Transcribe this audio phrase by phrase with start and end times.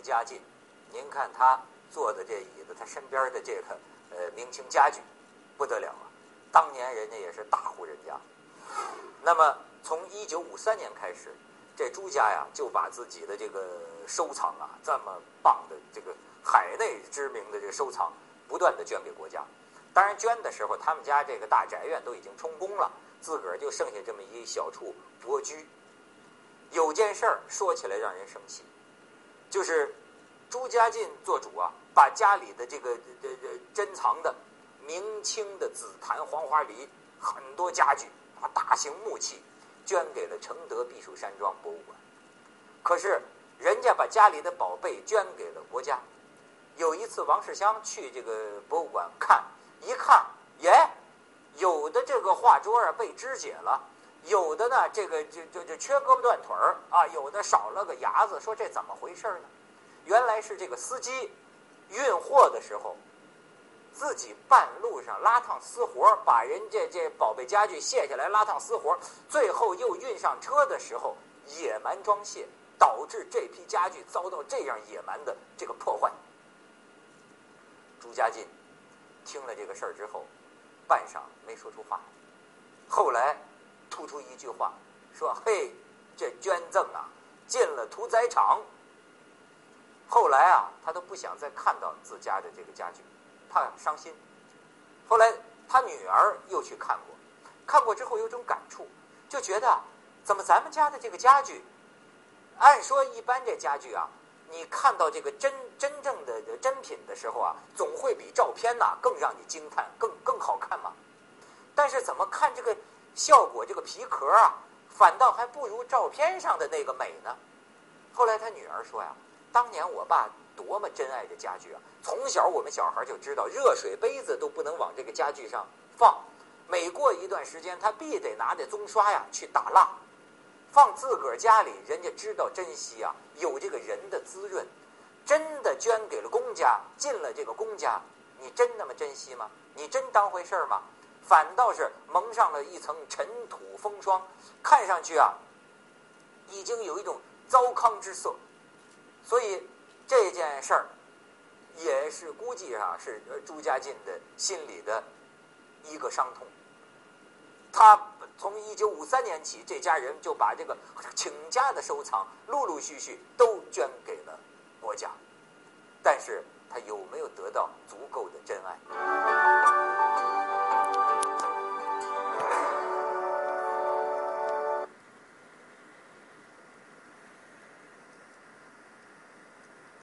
[0.00, 0.40] 家境，
[0.92, 3.78] 您看他坐的这椅子，他身边的这个
[4.10, 5.00] 呃明清家具，
[5.56, 6.06] 不得了啊！
[6.52, 8.18] 当年人家也是大户人家。
[9.22, 11.34] 那么从一九五三年开始，
[11.76, 18.12] 这朱家呀就把自己的这个收藏啊，这么棒的这个海内知名的这个收藏，
[18.48, 19.44] 不断的捐给国家。
[19.92, 22.90] 当然捐的时候，他们家这个大宅院都已经充公了，
[23.20, 24.94] 自个儿就剩下这么一小处
[25.26, 25.66] 蜗居。
[26.70, 28.62] 有件事儿说起来让人生气，
[29.50, 29.92] 就是
[30.48, 34.34] 朱家进做主啊，把家里的这个这这珍藏的
[34.86, 36.88] 明清的紫檀、黄花梨
[37.20, 38.06] 很多家具
[38.40, 39.42] 啊，大型木器
[39.84, 41.98] 捐给了承德避暑山庄博物馆。
[42.82, 43.20] 可是
[43.58, 45.98] 人家把家里的宝贝捐给了国家。
[46.76, 49.44] 有一次，王世襄去这个博物馆看，
[49.82, 50.24] 一看，
[50.60, 50.88] 耶，
[51.56, 53.82] 有的这个画桌啊被肢解了。
[54.26, 59.48] 有的呢，这个就就就缺胳膊断腿儿啊，有的少了个牙子，说这怎么回事呢？
[60.04, 61.30] 原来是这个司机
[61.88, 62.96] 运货的时候，
[63.94, 72.46] 自己半路上拉趟私活，把人家这宝贝家具卸下来拉趟私活，最后又运上车的时候野蛮装卸，
[72.78, 76.10] 导致这批家具遭到这样野蛮的这个破坏。
[78.00, 78.46] 朱家进
[79.24, 80.24] 听了这个事儿之后，
[80.86, 82.00] 半晌没说出话，
[82.88, 83.36] 后来。
[83.90, 84.72] 突出一句话，
[85.12, 85.74] 说：“嘿，
[86.16, 87.04] 这捐赠啊，
[87.46, 88.62] 进了屠宰场。”
[90.08, 93.02] 后来啊，他都不想再看到自家的这个家具，
[93.50, 94.14] 怕伤心。
[95.08, 95.32] 后来
[95.68, 97.14] 他女儿又去看过，
[97.66, 98.88] 看过之后有种感触，
[99.28, 99.80] 就觉得
[100.24, 101.62] 怎么咱们家的这个家具，
[102.58, 104.08] 按说一般这家具啊，
[104.48, 110.92] 你看到这个真真正的真品的时候啊，总会比照片呐更让你惊叹，更更好看嘛。
[111.74, 112.76] 但是怎么看这个？
[113.14, 114.54] 效果这个皮壳啊，
[114.88, 117.36] 反倒还不如照片上的那个美呢。
[118.12, 119.14] 后来他女儿说呀
[119.52, 121.80] ：“当年我爸多么珍爱这家具啊！
[122.02, 126.18] 从小我们小孩就知道，热水杯子都不能往这个家具上放。
[126.68, 129.88] 每过一段时间，他必得拿这棕刷呀去打蜡。
[130.72, 134.66] 放自个儿家里，人家知道珍惜啊，有这个人的滋润。
[135.26, 138.00] 真的捐给了公家，进了这个公家，
[138.38, 139.50] 你真那么珍惜吗？
[139.74, 140.82] 你真当回事儿吗？”
[141.30, 144.20] 反倒是蒙上了一层尘土风霜，
[144.64, 145.32] 看上去啊，
[146.50, 148.34] 已经有一种糟糠之色。
[149.24, 149.62] 所以
[150.08, 150.86] 这件事儿，
[151.76, 155.04] 也是估计啊，是朱家进的心里的
[155.84, 156.44] 一个伤痛。
[157.72, 160.76] 他从一九五三年起，这家人就把这个
[161.14, 164.36] 请家的收藏陆陆续续都捐给了
[164.80, 165.08] 国家，
[166.02, 169.29] 但是他有没有得到足够的真爱？